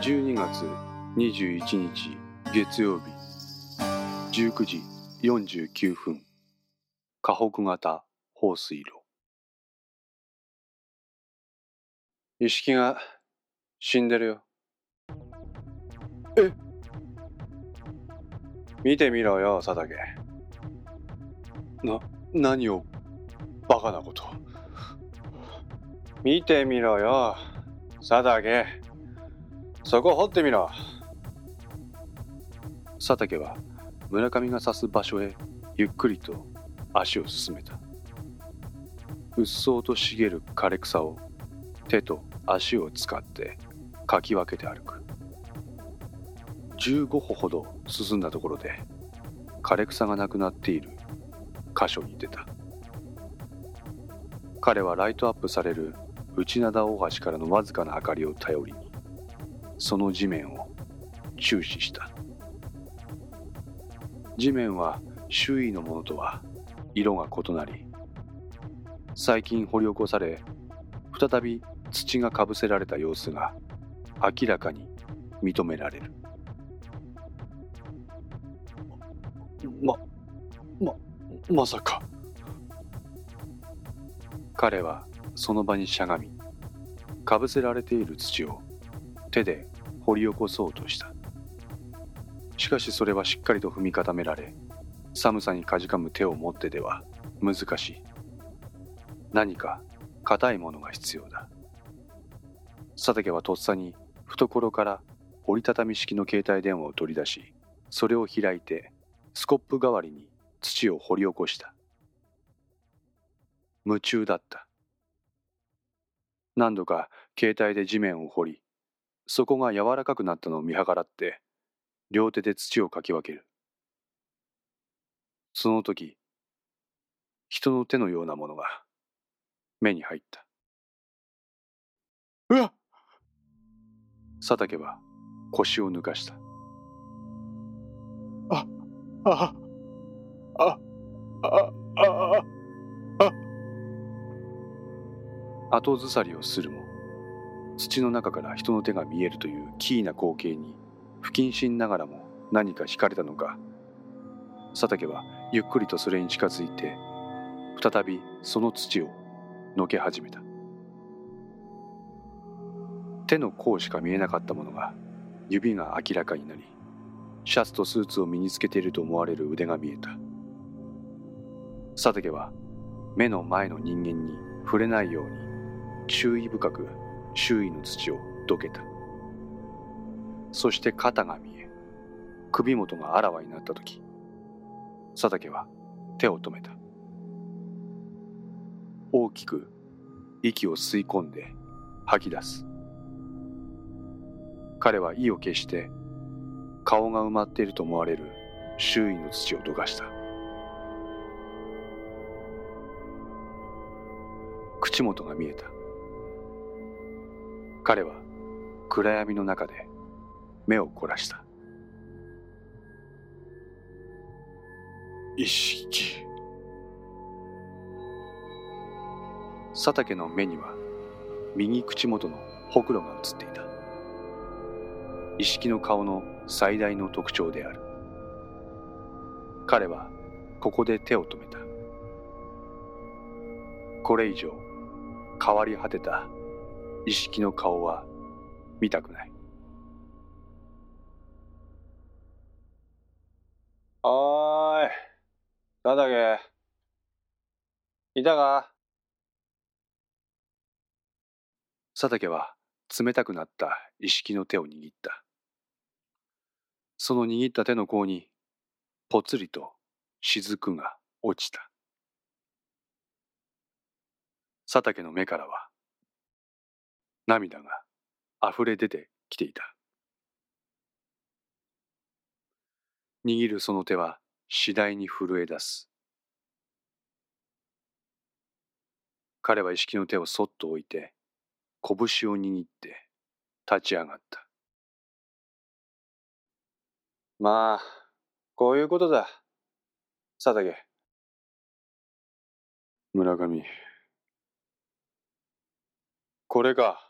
[0.00, 0.64] 12月
[1.14, 2.16] 21日
[2.54, 3.04] 月曜日。
[4.32, 4.82] 19時
[5.22, 6.22] 49分。
[7.20, 8.02] 河北型
[8.32, 9.02] 放水路。
[12.38, 12.98] 意識が
[13.78, 14.42] 死んでるよ。
[16.38, 16.50] え？
[18.82, 19.94] 見てみろよ佐竹。
[21.84, 22.00] な
[22.32, 22.86] 何を
[23.68, 24.24] バカなこと。
[26.24, 27.36] 見てみろよ
[27.96, 28.64] 佐竹。
[29.82, 30.70] そこ掘ってみろ
[32.98, 33.56] 佐竹は
[34.10, 35.34] 村上が指す場所へ
[35.76, 36.46] ゆっくりと
[36.92, 37.78] 足を進めた。
[39.36, 41.16] うっそうと茂る枯れ草を
[41.88, 43.56] 手と足を使って
[44.06, 45.02] かき分けて歩く。
[46.78, 48.80] 15歩ほど進んだところで
[49.62, 50.90] 枯れ草がなくなっている。
[51.74, 52.44] 箇所に出た。
[54.60, 55.94] 彼はライトアップされる
[56.36, 58.74] 内灘大橋からのわずかな明かりを頼り
[59.80, 60.68] その地面を
[61.38, 62.10] 注視した。
[64.36, 65.00] 地面は
[65.30, 66.42] 周囲のものとは
[66.94, 67.86] 色が異なり
[69.14, 70.40] 最近掘り起こされ
[71.18, 73.54] 再び土がかぶせられた様子が
[74.22, 74.86] 明らかに
[75.42, 76.12] 認められる。
[79.82, 79.94] ま
[80.78, 80.94] ま
[81.50, 82.02] まさか。
[84.54, 86.30] 彼はその場にしゃがみ
[87.24, 88.60] かぶせられている土を
[89.30, 89.69] 手で
[90.10, 91.12] 掘り起こそうとした。
[92.56, 94.54] しかしそれはしっかりと踏み固められ
[95.14, 97.04] 寒さにかじかむ手を持ってでは
[97.40, 98.02] 難しい。
[99.32, 99.80] 何か
[100.24, 101.48] 硬いものが必要だ。
[102.96, 103.94] 佐竹はとっさに
[104.26, 105.00] 懐から
[105.44, 107.54] 折りたたみ式の携帯電話を取り出し
[107.88, 108.92] それを開いて
[109.32, 110.28] スコップ代わりに
[110.60, 111.72] 土を掘り起こした。
[113.86, 114.66] 夢中だった。
[116.56, 118.62] 何度か携帯で地面を掘り
[119.32, 121.40] そこが柔らかくなったのを見計らって
[122.10, 123.46] 両手で土をかき分ける。
[125.52, 126.16] その時
[127.48, 128.64] 人の手のようなものが
[129.80, 130.44] 目に入った。
[132.48, 132.72] うわっ！
[134.40, 134.98] 佐竹は
[135.52, 136.34] 腰を抜かした。
[138.50, 138.66] あ
[139.26, 139.54] ああ
[140.58, 140.78] あ
[141.94, 142.42] あ
[145.70, 146.89] あ後ずさりをするも
[147.80, 150.74] 土の中から人の手が見えるという奇異な光景に
[151.22, 153.58] 不謹慎ながらも何か惹かれたのか。
[154.74, 156.94] 佐竹はゆっくりとそれに近づいて
[157.82, 159.08] 再びその土を
[159.76, 160.40] のけ始めた。
[163.26, 164.92] 手の甲しか見えなかったものが
[165.48, 166.62] 指が明らかになり
[167.44, 170.10] シャツとスーツを身につけていると思われる腕が見えた。
[171.92, 172.52] 佐竹は
[173.16, 175.30] 目の前の人間に触れないように
[176.08, 176.86] 注意深く
[177.34, 178.82] 周囲の土をどけた。
[180.52, 181.68] そして肩が見え
[182.52, 184.02] 首元があらわになった時
[185.14, 185.66] 佐竹は
[186.18, 186.72] 手を止めた。
[189.12, 189.72] 大きく
[190.42, 191.54] 息を吸い込んで
[192.06, 192.66] 吐き出す。
[194.78, 195.90] 彼は意を決して
[196.84, 198.24] 顔が埋まっていると思われる
[198.78, 200.04] 周囲の土をどかした。
[204.80, 205.66] 口元が見えた。
[207.90, 208.14] 彼は
[208.88, 209.88] 暗闇の中で
[210.68, 211.42] 目を凝らした。
[215.36, 216.24] 意識
[219.74, 220.72] 佐竹の目には
[221.56, 222.36] 右口元の
[222.70, 223.62] ほくろが映っていた。
[225.38, 227.80] 意識の顔の最大の特徴である。
[229.66, 230.08] 彼は
[230.60, 231.58] ここで手を止めた。
[234.04, 234.52] これ以上
[235.44, 236.28] 変わり果てた
[237.06, 238.04] 意識の顔は
[238.80, 239.32] 見たくない。
[244.02, 244.90] おーい。
[245.82, 246.38] 佐竹
[248.14, 248.70] いたか？
[251.98, 252.54] 佐竹は
[252.98, 255.24] 冷たくなった意識の手を握った。
[256.98, 258.28] その握った手の甲に
[259.08, 259.72] ぽつりと
[260.20, 261.70] 雫が落ちた。
[264.70, 265.69] 佐竹の目からは
[267.30, 267.70] 涙が
[268.42, 269.76] 溢れ出てきていた。
[273.24, 274.18] 握るその手は
[274.48, 275.88] 次第に震え出す。
[279.42, 281.12] 彼は意識の手をそっと置いて
[281.86, 281.96] 拳
[282.32, 283.08] を握って
[283.70, 284.44] 立ち上がった。
[287.38, 287.80] まあ
[288.56, 289.28] こういうことだ。
[290.42, 290.84] 佐竹。
[293.12, 293.64] 村上。
[296.48, 297.06] これか。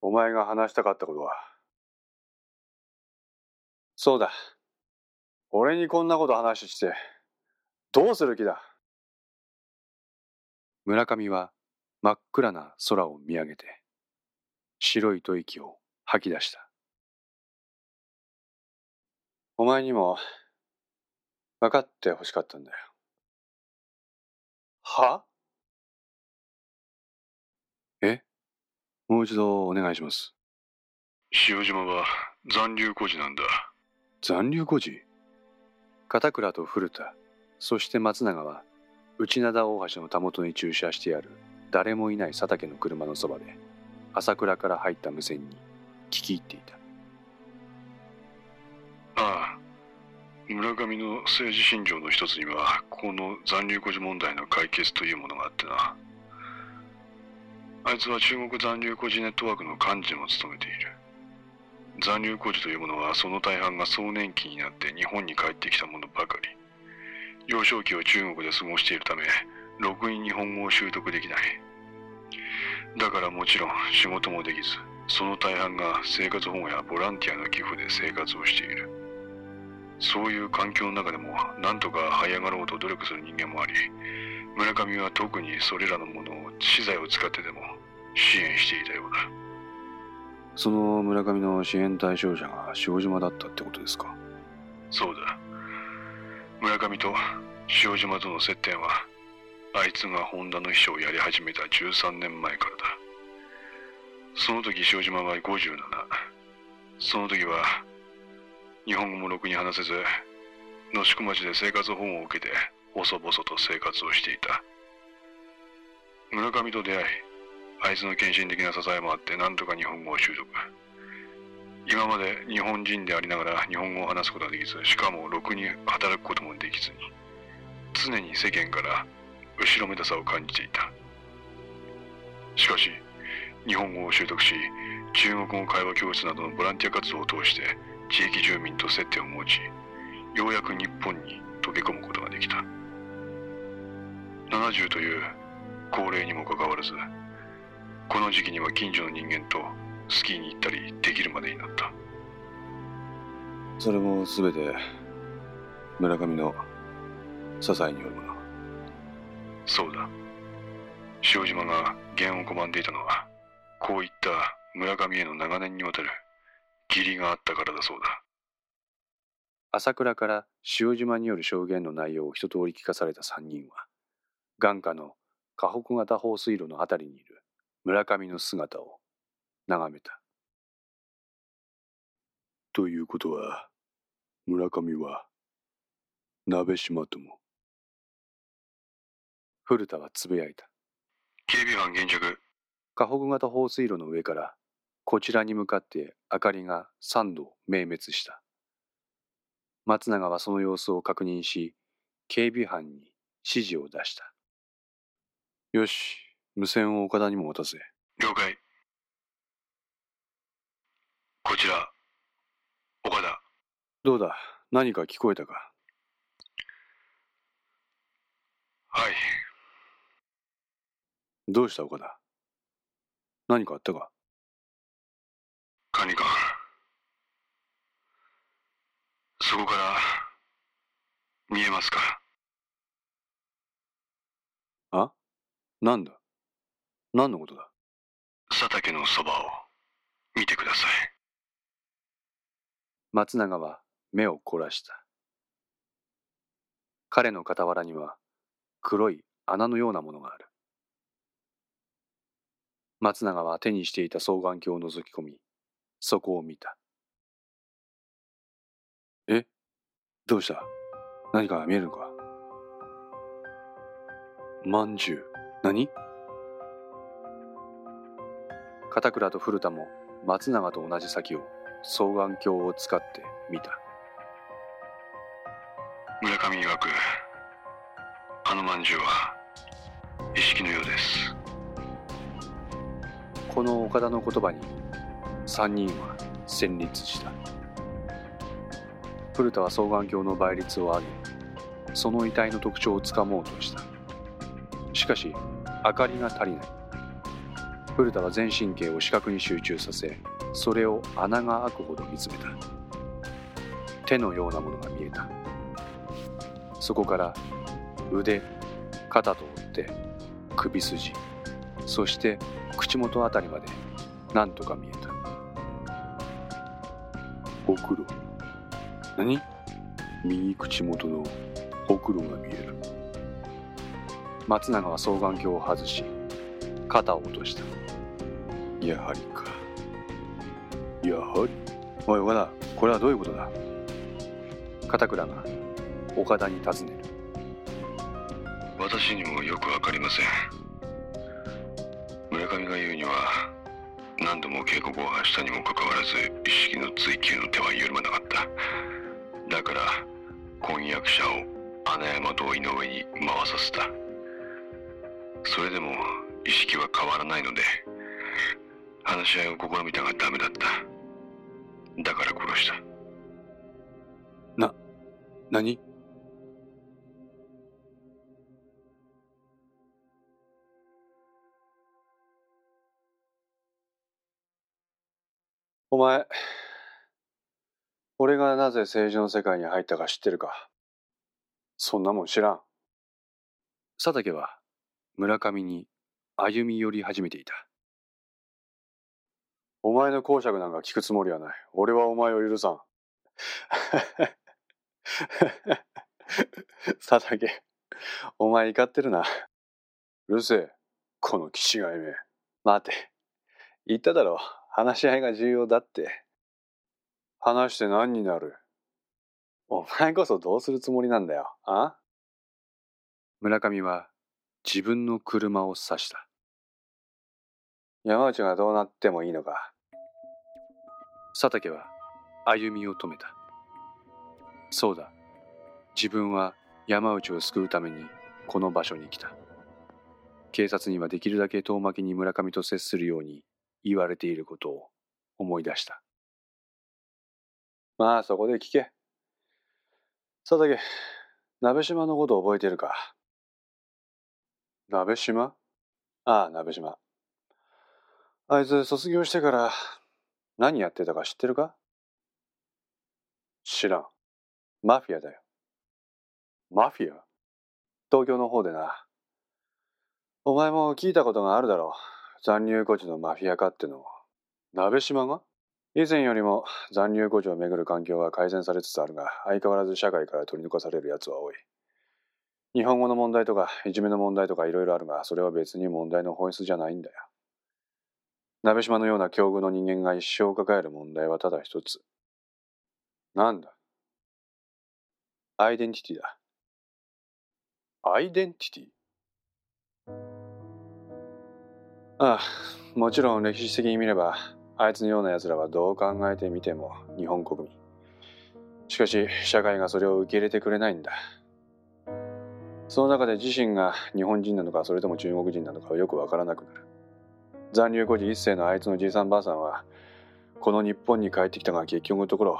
[0.00, 1.32] お前が話したかったことは。
[3.96, 4.30] そうだ。
[5.50, 6.94] 俺にこんなこと話して
[7.90, 8.62] どうする気だ？
[10.84, 11.52] 村上は
[12.00, 13.82] 真っ暗な空を見上げて
[14.78, 16.68] 白い吐息を吐き出した。
[19.56, 20.16] お前にも
[21.60, 22.76] 分かってほしかったんだよ。
[24.82, 25.24] は？
[28.00, 28.22] え？
[29.08, 30.34] もう一度お願いします。
[31.48, 32.04] 塩島は
[32.52, 33.42] 残留孤児なんだ。
[34.20, 35.02] 残留孤児？
[36.08, 37.14] 片倉と古田。
[37.58, 38.62] そして松永は
[39.18, 41.30] 内灘大橋のたもとに駐車してある。
[41.70, 43.56] 誰もいない佐竹の車のそばで。
[44.12, 45.56] 朝倉から入った無線に。
[46.10, 46.74] 聞き入っていた。
[49.22, 49.58] ああ。
[50.48, 55.94] 村上の政治信条の一つにはこの残留孤児問題の解決というものがあってな
[57.84, 60.92] あいつは中国残留孤児ネットワークの幹事も務めている。
[62.00, 66.48] 残留孤児というものはその大半が壮年期になって日本に帰ってきたものばかり。
[67.46, 69.22] 幼少期を中国で過ごしているため
[69.78, 71.38] ろくに日本語を習得できない。
[72.98, 74.70] だからもちろん仕事もできず
[75.06, 78.90] その大半が生活保護やボランティアの寄付で生活をしている。
[80.00, 83.72] そういう環境の中でも何とか這い上がろうと努力する人間もあり
[84.58, 87.60] 村上は特にそれらのものを資材を使ってでも
[88.16, 89.30] 支援していたようだ。
[90.56, 94.12] その村上の支援対象者が塩島だったってことですか？
[94.90, 95.38] そうだ。
[96.60, 97.14] 村上と
[97.84, 98.88] 塩島との接点は
[99.74, 102.82] あいつがホンダの秘書をやり始めた13年前からだ。
[104.34, 105.76] その時塩島は57
[106.98, 107.62] その時は
[108.86, 109.92] 日本語もろくに話せず
[110.92, 112.52] 野宿町で生活保護を受けて
[112.94, 114.62] 細々と生活をしていた。
[116.30, 117.06] 村上と出会い
[117.80, 120.46] あいつの献身的な支えもあって何とか日本語を習得。
[121.90, 126.96] 今まで日本人でありながら日本語を話すことができずしかもろくに働くこともできずに
[127.94, 129.06] 常に世間から
[129.58, 130.90] 後ろめたさを感じていた。
[132.56, 132.90] しかし
[133.66, 134.54] 日本語を習得し
[135.14, 137.62] 中国語会話教室などのボランティア活動を通して
[138.10, 139.60] 地域住民と接点を持ち
[140.34, 142.77] ようやく日本に溶け込むことができた。
[144.50, 145.22] 70という
[145.90, 146.92] 高齢にもかかわらず
[148.08, 149.58] この時期には近所の人間と
[150.08, 151.92] スキーに行ったりできるまでになった。
[153.78, 154.74] それも全て
[156.00, 156.54] 村上の
[157.60, 158.34] 支えによるもの。
[159.66, 160.08] そうだ。
[161.34, 163.26] 塩島が弦を拒んでいたのは
[163.80, 164.30] こういった
[164.74, 166.08] 村上への長年にわたる
[166.88, 168.22] 義理があったからだそうだ。
[169.70, 170.46] 朝倉から
[170.80, 173.87] 塩島による証言の内容を一通り聞かされた3人は
[174.60, 175.12] 眼下の
[175.54, 177.44] 河北型放水路のあたりにいる
[177.84, 178.98] 村上の姿を
[179.68, 180.20] 眺めた。
[182.72, 183.68] ということは
[184.46, 185.26] 村上は
[186.46, 187.38] 鍋島とも
[189.62, 190.68] 古田はつぶやいた。
[191.46, 192.40] 警備班現着
[192.96, 194.54] 河北型放水路の上から
[195.04, 198.42] こちらに向かって明かりが3度明滅した。
[199.86, 201.74] 松永はその様子を確認し
[202.26, 203.12] 警備班に
[203.44, 204.34] 指示を出した
[205.72, 206.16] よし
[206.56, 207.76] 無線を岡田にも渡せ。
[208.18, 208.56] 了解。
[211.42, 211.92] こちら
[213.04, 213.42] 岡田。
[214.02, 214.34] どうだ
[214.72, 215.72] 何か聞こえたか？
[218.88, 219.12] はい。
[221.48, 222.18] どうした岡田？
[223.46, 224.10] 何かあったか？
[225.92, 226.26] 管理官
[229.42, 229.96] そこから
[231.54, 232.22] 見えますか？
[234.92, 235.12] あ？
[235.80, 236.12] なんだ？
[237.14, 237.68] 何のことだ？
[238.50, 239.34] 佐竹のそばを
[240.34, 240.90] 見てください。
[243.12, 243.80] 松永は
[244.12, 245.04] 目を凝らした。
[247.10, 248.16] 彼の傍らには
[248.80, 250.46] 黒い穴のようなものがある。
[253.00, 255.36] 松永は手にしていた双眼鏡を覗き込み
[256.00, 256.76] そこを見た。
[259.28, 259.46] え？
[260.26, 260.60] どうした？
[261.32, 262.10] 何か見えるのか？
[264.64, 265.24] まんじゅう
[265.62, 265.88] 何？
[268.90, 269.88] 片倉と古田も
[270.24, 271.40] 松永と同じ先を
[271.82, 273.78] 双眼鏡を使って見た。
[276.22, 276.88] 村上曰く
[278.44, 279.34] あのまんじゅうは
[280.36, 281.34] 意識のようです。
[283.48, 284.60] この岡田の言葉に
[285.46, 287.32] 3人は戦慄した。
[289.34, 291.06] 古田は双眼鏡の倍率を上げ
[291.94, 293.82] その遺体の特徴をつかもうとした
[294.98, 295.32] しかし
[295.84, 296.66] 明かりが足りない。
[297.96, 300.18] 古田は全神経を視覚に集中させ
[300.52, 302.46] それを穴が開くほど見つめた。
[304.06, 305.28] 手のようなものが見えた。
[306.80, 307.32] そこから
[308.12, 308.42] 腕
[309.08, 309.90] 肩と追って
[310.56, 311.12] 首筋
[311.86, 312.36] そして
[312.76, 313.66] 口元あたりまで
[314.34, 314.98] 何とか見えた。
[317.66, 318.04] ほくろ
[319.16, 319.40] 何？
[320.24, 321.24] 右口元の
[321.86, 322.97] ほくろが見える。
[324.48, 326.02] 松永は双眼鏡を外し
[326.88, 327.62] 肩を落とした。
[328.80, 329.44] やはりか。
[331.06, 331.52] やはり？
[332.06, 333.46] おい岡田これはどういうことだ？
[334.88, 335.44] 片倉が
[336.16, 336.98] 岡田に尋ねる。
[338.78, 340.26] 私にもよくわかりません。
[342.30, 343.10] 村上が言うには
[344.18, 346.06] 何度も警告を発したにもかかわらず
[346.46, 348.22] 意識の追求の手は緩まなかっ
[349.50, 349.54] た。
[349.54, 349.80] だから
[350.60, 351.26] 婚約者を
[351.94, 353.90] 穴山と井上に回させた
[355.54, 355.92] それでも
[356.44, 357.62] 意識は変わらないので
[359.02, 360.66] 話し合いを試みたがダメだった。
[362.02, 362.74] だから殺した。
[364.56, 364.74] な
[365.50, 365.80] 何？
[375.90, 376.26] お前
[378.18, 380.68] 俺がなぜ政治の世界に入ったか知ってるか？
[381.78, 382.60] そんなもん知らん。
[383.96, 384.57] 佐竹は
[385.18, 385.88] 村上に
[386.36, 387.66] 歩み寄り始めていた。
[389.82, 391.54] お前の講釈なんか聞くつもりはない。
[391.72, 392.80] 俺はお前を許さん。
[397.04, 397.50] 佐竹
[398.38, 399.24] お前怒ってるな。
[400.28, 400.70] うるせえ。
[401.18, 402.14] この気違いめ。
[402.62, 403.10] 待て。
[403.86, 404.38] 言っただろ。
[404.70, 406.24] 話し合いが重要だって。
[407.40, 408.56] 話して何になる。
[409.66, 411.52] お前こそどうするつもりなんだよ。
[411.64, 411.98] あ？
[413.40, 414.08] 村上は
[414.64, 416.26] 自分の車を指した。
[418.04, 419.72] 山内がどうなってもいいのか。
[421.40, 421.86] 佐竹は
[422.44, 423.34] 歩みを止めた。
[424.70, 425.10] そうだ。
[425.96, 426.54] 自分は
[426.86, 428.06] 山内を救うために
[428.46, 429.32] この場所に来た。
[430.52, 433.42] 警察にはできるだけ遠巻きに村上と接するように
[433.84, 434.88] 言われていることを
[435.38, 436.02] 思い出した。
[437.98, 438.90] まあそこで聞け。
[440.48, 440.78] 佐竹
[441.60, 442.94] 鍋島のこと覚えてるか？
[444.90, 445.52] 鍋島？
[446.24, 446.96] ああ鍋島。
[448.48, 449.70] あいつ卒業してから
[450.56, 451.74] 何やってたか知ってるか？
[453.64, 454.06] 知らん。
[454.82, 455.40] マフィアだよ。
[456.70, 457.22] マフィア？
[458.10, 459.04] 東京の方でな。
[460.46, 462.42] お前も聞いたことがあるだろう。
[462.46, 463.98] 残留孤児のマフィア化っての。
[463.98, 464.04] を
[464.72, 465.42] 鍋島が？
[465.94, 466.64] 以前よりも
[466.94, 471.54] 残留孤児をめぐる環境は改善されつつあるが相変わらず社会から取り抜かされる奴は多い。
[472.74, 477.14] 日本語の問題とかいじめの問題とかいろいろあるがそれは別に問題の本質じゃないんだよ。
[478.62, 482.00] 鍋島のような境遇の人間が一生抱える問題はただ一つ。
[483.34, 483.72] なんだ？
[485.56, 486.36] アイデンティティだ。
[488.02, 488.84] アイデンティティ？
[492.18, 492.40] ああ
[492.94, 494.36] もちろん歴史的に見れば
[494.76, 497.70] あいつのような奴らはどう考えてみても日本国民。
[498.88, 501.12] しかし社会がそれを受け入れてくれないんだ。
[502.88, 506.80] その中で自身が日本人なのかそれとも中国人なのかはよくわからなくなる。
[507.72, 509.84] 残留孤児一世のあいつのじいさんばあさんは
[510.58, 512.58] この日本に帰ってきたが結局のところ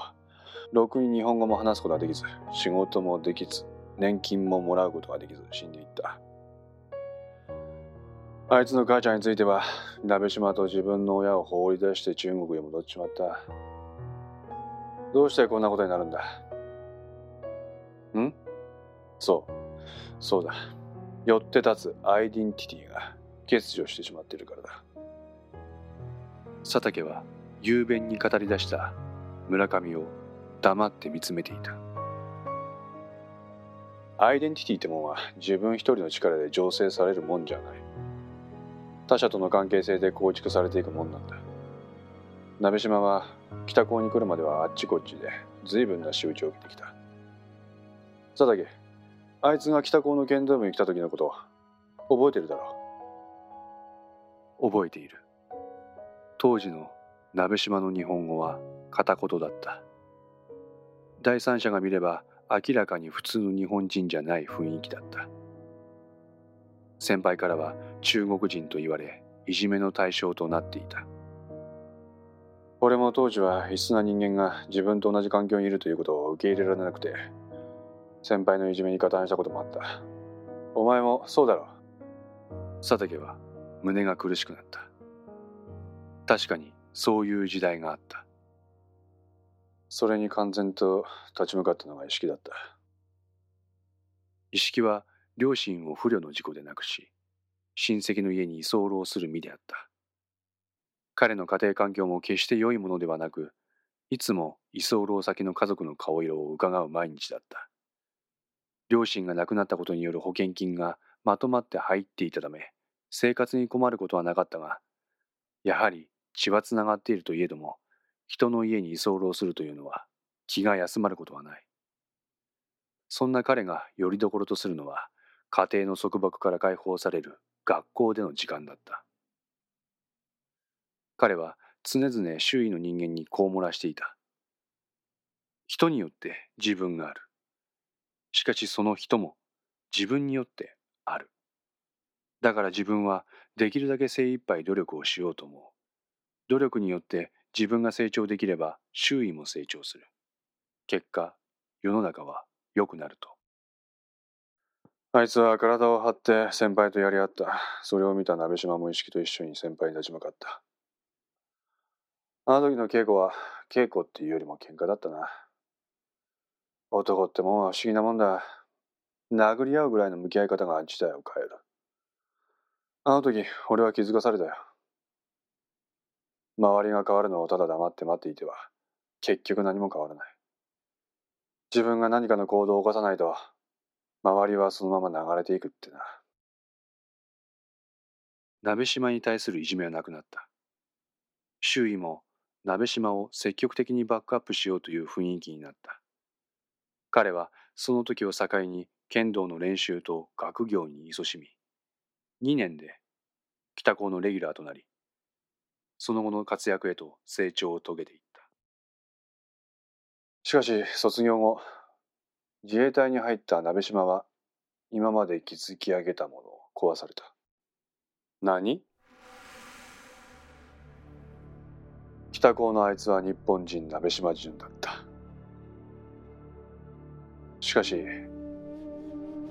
[0.73, 3.64] ろくに日本語も話すことができず仕事もできず
[3.97, 6.20] 年金ももらうことができず死んでいった。
[8.50, 9.62] あいつの母ちゃんについては
[10.04, 13.40] 鍋島と自分の親を放り出して中国へ戻っちまった。
[15.12, 16.23] どうしてこんなことになるんだ？
[18.18, 18.35] ん？
[19.18, 19.52] そう。
[20.21, 20.55] そうだ。
[21.27, 24.83] よって立つアイデンティティが欠如してしまっているからだ。
[26.63, 27.23] 佐竹は
[27.63, 28.93] 雄弁に語り出した
[29.49, 30.05] 村上を
[30.61, 31.75] 黙って見つめていた。
[34.21, 37.79] アイデンティティってもんは自分一人の力で醸成されるもんじゃない。
[39.07, 41.37] 他者との関係性で構築されていくもんなんだ。
[42.61, 43.27] 鍋島は
[43.67, 45.31] 北高に来るまではあっちこっちで
[45.65, 46.93] 随分な仕打ちを受けてきた。
[48.37, 48.67] 佐竹
[49.40, 51.33] あいつが北高の剣道部に来た時のこと
[52.09, 52.75] 覚えてるだろ
[54.61, 54.68] う？
[54.68, 55.23] 覚えている。
[56.38, 56.90] 当時の
[57.35, 58.59] 鍋島の日本語は
[58.90, 59.80] 片言だった。
[61.23, 65.28] 第三者が見れば明らかに普通の日本人じゃない雰囲気だった。
[66.99, 71.07] 先輩からは中国人と言われいじめの対象となっていた。
[72.80, 77.12] 俺も当時は異質な人間が自分と同じ環境にいるということを受け入れられなくて
[78.23, 80.03] 先輩のいじめに加担したこともあった。
[80.75, 81.69] お前もそうだろ。
[82.81, 83.37] 佐竹は
[83.83, 84.89] 胸が苦しくなった。
[86.27, 88.25] 確かにそういう時代があった。
[89.89, 91.05] それに完全と
[91.39, 92.53] 立ち向かったのが意識だった。
[94.53, 95.05] 意識は
[95.37, 97.11] 両親を不慮の事故で亡くし
[97.75, 99.89] 親戚の家に居候する身であった。
[101.15, 103.53] 彼の家庭環境も決して良いものではなく
[104.11, 107.68] いつも居候先の家族の顔色を伺う毎日だった
[108.88, 112.73] 両親が亡くなったことによる保険金がまとまって入っていたため
[113.11, 114.78] 生活に困ることはなかったが
[115.64, 117.76] やはり血はつながっているといえども
[118.28, 120.04] 人の家に居候するというのは
[120.47, 121.64] 気が休まることはない。
[123.09, 125.09] そんな彼がよりどころとするのは
[125.50, 129.02] 家庭の束縛から解放される学校での時間だった。
[131.16, 134.14] 彼は常々周囲の人間にこう漏らしていた。
[135.66, 137.27] 人によって自分がある。
[138.38, 139.35] しかしその人も
[139.92, 141.28] 自分によってある
[142.40, 143.25] だから自分は
[143.57, 145.62] できるだけ精一杯努力をしようと思う
[146.49, 150.07] 努力によって自分が成長できれば周囲も成長する
[150.87, 151.35] 結果
[151.83, 152.45] 世の中は
[152.76, 153.28] 良くなると
[155.11, 157.59] あいつは体を張って先輩とやり合った。
[157.83, 160.61] それを見た鍋島も意識と一緒に先輩に立ち向かった。
[162.45, 163.33] あの時の稽古は
[163.73, 165.30] 稽古っていうよりも喧嘩だったな。
[166.90, 168.42] 男ってもんは不思議なもんだ。
[169.30, 171.59] 殴り合うぐらいの向き合い方が事態を変える。
[173.04, 174.54] あの時、俺は気づかされたよ。
[176.59, 178.54] 周りが変わるのをただ黙って待っていては、
[179.21, 180.35] 結局何も変わらない。
[181.75, 183.37] 自分が何かの行動を起こさないと、
[184.23, 186.00] 周りはそのまま流れていくってな。
[188.62, 190.49] 鍋島に対するいじめはなくなった。
[191.61, 192.23] 周囲も
[192.64, 195.98] 鍋島を積極的にバックアップしようという雰囲気になった。
[197.11, 201.49] 彼はその時を境に剣道の練習と学業に勤しみ、
[202.47, 202.99] 2年で
[203.77, 204.85] 北高のレギュラーとなり、
[205.97, 208.43] その後の活躍へと成長を遂げていった。
[210.43, 211.61] しかし卒業後、
[212.65, 214.25] 自衛隊に入った鍋島は
[214.91, 217.35] 今まで築き上げたものを壊された。
[218.43, 218.82] 何？
[222.32, 224.77] 北高のあいつは日本人鍋島淳だっ。
[227.69, 228.02] しかし、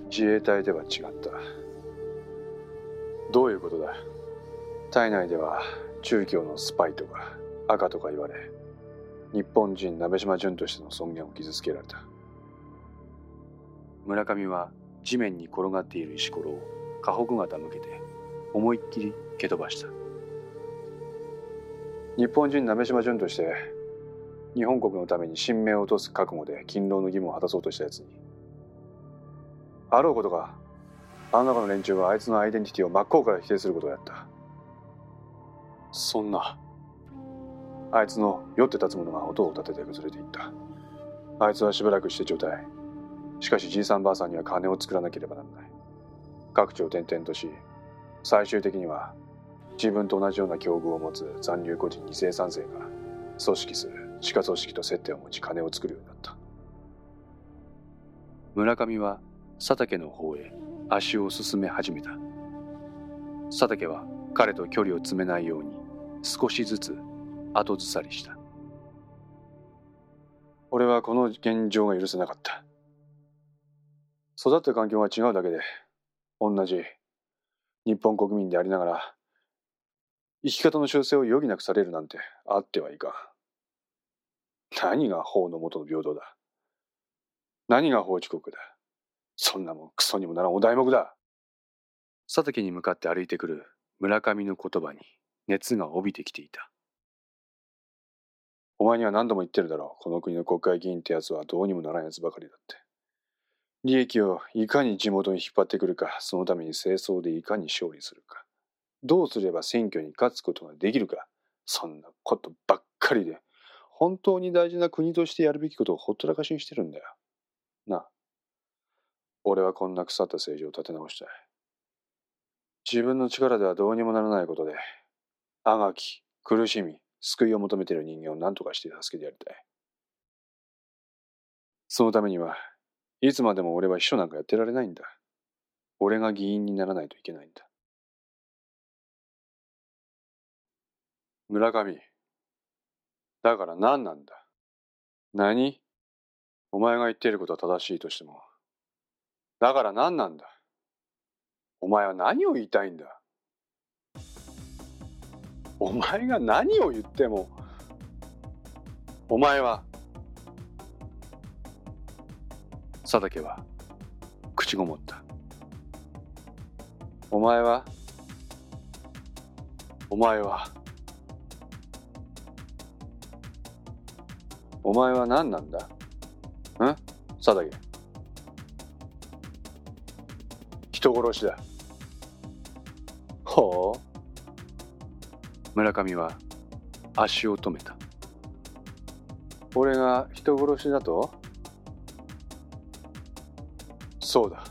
[0.10, 0.89] 自衛隊では違っ
[1.21, 1.30] た。
[3.32, 3.93] どういうことだ？
[4.89, 5.62] 体内では
[6.01, 7.34] 中共のスパイとか
[7.67, 8.34] 赤とか言われ、
[9.34, 12.01] 日本人鍋島淳としての尊厳を傷つけられた。
[14.08, 14.71] 村上は
[15.03, 18.01] 地面に転がっている石ころを河北型向けて
[18.51, 19.89] 思いっきり蹴飛ばした
[22.17, 23.76] 日本人鍋島淳として
[24.57, 28.07] 日本国のために神明を落とす覚悟で勤労の義務を果たそうとしたやつに。
[29.91, 30.55] あろうことか
[31.31, 34.25] あの中の連中はあいつのアイデンティティを真っ向から否定することをやった。
[35.91, 36.57] そんな
[37.91, 40.51] あいつの酔って立つ者が音を立てて崩れていった。
[41.39, 42.65] あいつはしばらくして状態。
[43.39, 45.71] しかしじいさんばあさんには金を作らなければならない。
[46.55, 47.47] 各地を転々とし
[48.23, 49.13] 最終的には
[49.73, 52.67] 自分と同じような境遇を持つ残留孤児二世三世が
[53.37, 54.06] 組織する。
[54.21, 56.36] 地下組織と接点を持ち金を作るようになった。
[58.56, 59.19] 村上は
[59.60, 60.51] 佐竹の方へ
[60.89, 62.12] 足を進め始めた。
[63.49, 65.71] 佐竹は彼と距離を詰めないように
[66.23, 66.97] 少しずつ
[67.53, 68.38] 後ずさりした。
[70.69, 72.63] 俺はこの現状が許せなかった。
[74.38, 75.60] 育った環境が違うだけで、
[76.39, 76.84] 同じ
[77.86, 79.15] 日本国民でありながら、
[80.43, 83.12] 生き方の修正を余儀なくされるなんてあってはいかん。
[84.82, 86.36] 何が法の下の平等だ？
[87.67, 88.58] 何が法治国だ？
[89.36, 91.15] そんなもんクソにもならんお題目だ。
[92.27, 93.65] 佐竹に向かって歩いてくる
[93.99, 94.99] 村上の言葉に
[95.47, 96.69] 熱が帯びてきていた。
[98.80, 100.03] お前には何度も言ってるだろう。
[100.03, 102.75] この国の国会議員ってやつはどうにもならんやつばかりだって。
[103.84, 108.43] 利益をいかに地元に引っ張ってくるか、そのために清掃でいかに勝利するか、
[109.03, 111.25] どうすれば選挙に勝つことができるか、
[111.65, 113.39] そんなことばっかりで、
[113.99, 117.03] 本当に大事な国としてやるべきことをほったらかしにしてるんだよ。
[117.88, 118.10] なあ。
[119.43, 121.27] 俺はこんな腐った政治を立て直したい。
[122.89, 124.75] 自分の力ではどうにもならないことで、
[125.63, 129.63] あがき、苦しみ、救いを求めている人間を何とかして助けてやりたい。
[131.88, 132.55] そのためには、
[133.21, 135.01] いつまでも俺は秘書なんかやってられないんだ。
[135.99, 137.67] 俺が議員にならないといけないんだ。
[141.49, 142.06] 村上。
[143.47, 144.43] だから何なんだ？
[145.33, 145.79] 何？
[146.73, 148.41] お前が言っていることは正しいとしても。
[149.62, 150.49] だから何なんだ？
[151.79, 153.21] お前は何を言いたいんだ？
[155.79, 157.47] お前が何を言っても。
[159.29, 159.81] お前は
[163.03, 163.63] 佐竹は
[164.57, 165.23] 口ごもった。
[167.31, 167.86] お前は
[170.10, 170.67] お前は
[174.89, 175.80] お前は何なんだ？
[175.80, 175.86] ん？
[177.43, 177.69] 佐竹。
[180.93, 181.60] 人殺しだ。
[183.43, 184.00] ほう。
[185.76, 186.32] 村上は
[187.17, 187.97] 足を止めた。
[189.76, 191.32] 俺が人殺しだと？
[194.21, 194.63] そうだ。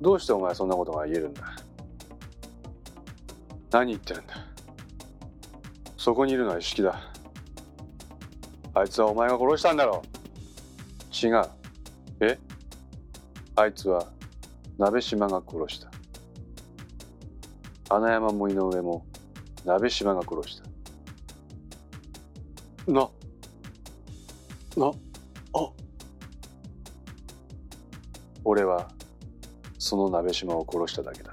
[0.00, 1.42] どうしてお前そんなことが言えるんだ？
[3.72, 4.41] 何言ってるんだ？
[6.02, 7.00] そこにいるのは一色だ。
[8.74, 10.02] あいつはお前が殺したんだろ。
[11.12, 11.44] 違う。
[12.18, 12.36] え？
[13.54, 14.08] あいつは
[14.78, 15.92] 鍋島が殺した。
[17.94, 19.06] 穴山も井上も
[19.64, 20.60] 鍋島が殺し
[22.84, 22.90] た。
[22.90, 23.08] な
[24.76, 24.92] なあ。
[28.42, 28.90] 俺は
[29.78, 31.32] その鍋島を殺しただけだ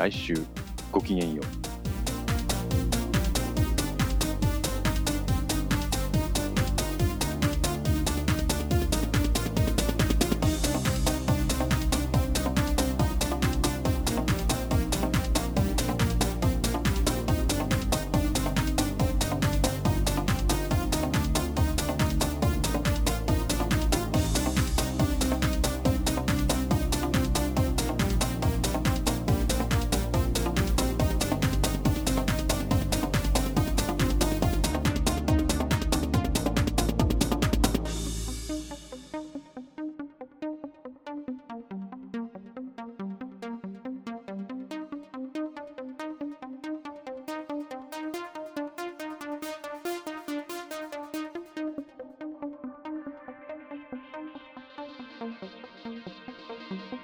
[0.00, 0.34] 来週
[0.90, 1.69] ごきげんよう。
[55.20, 56.99] Música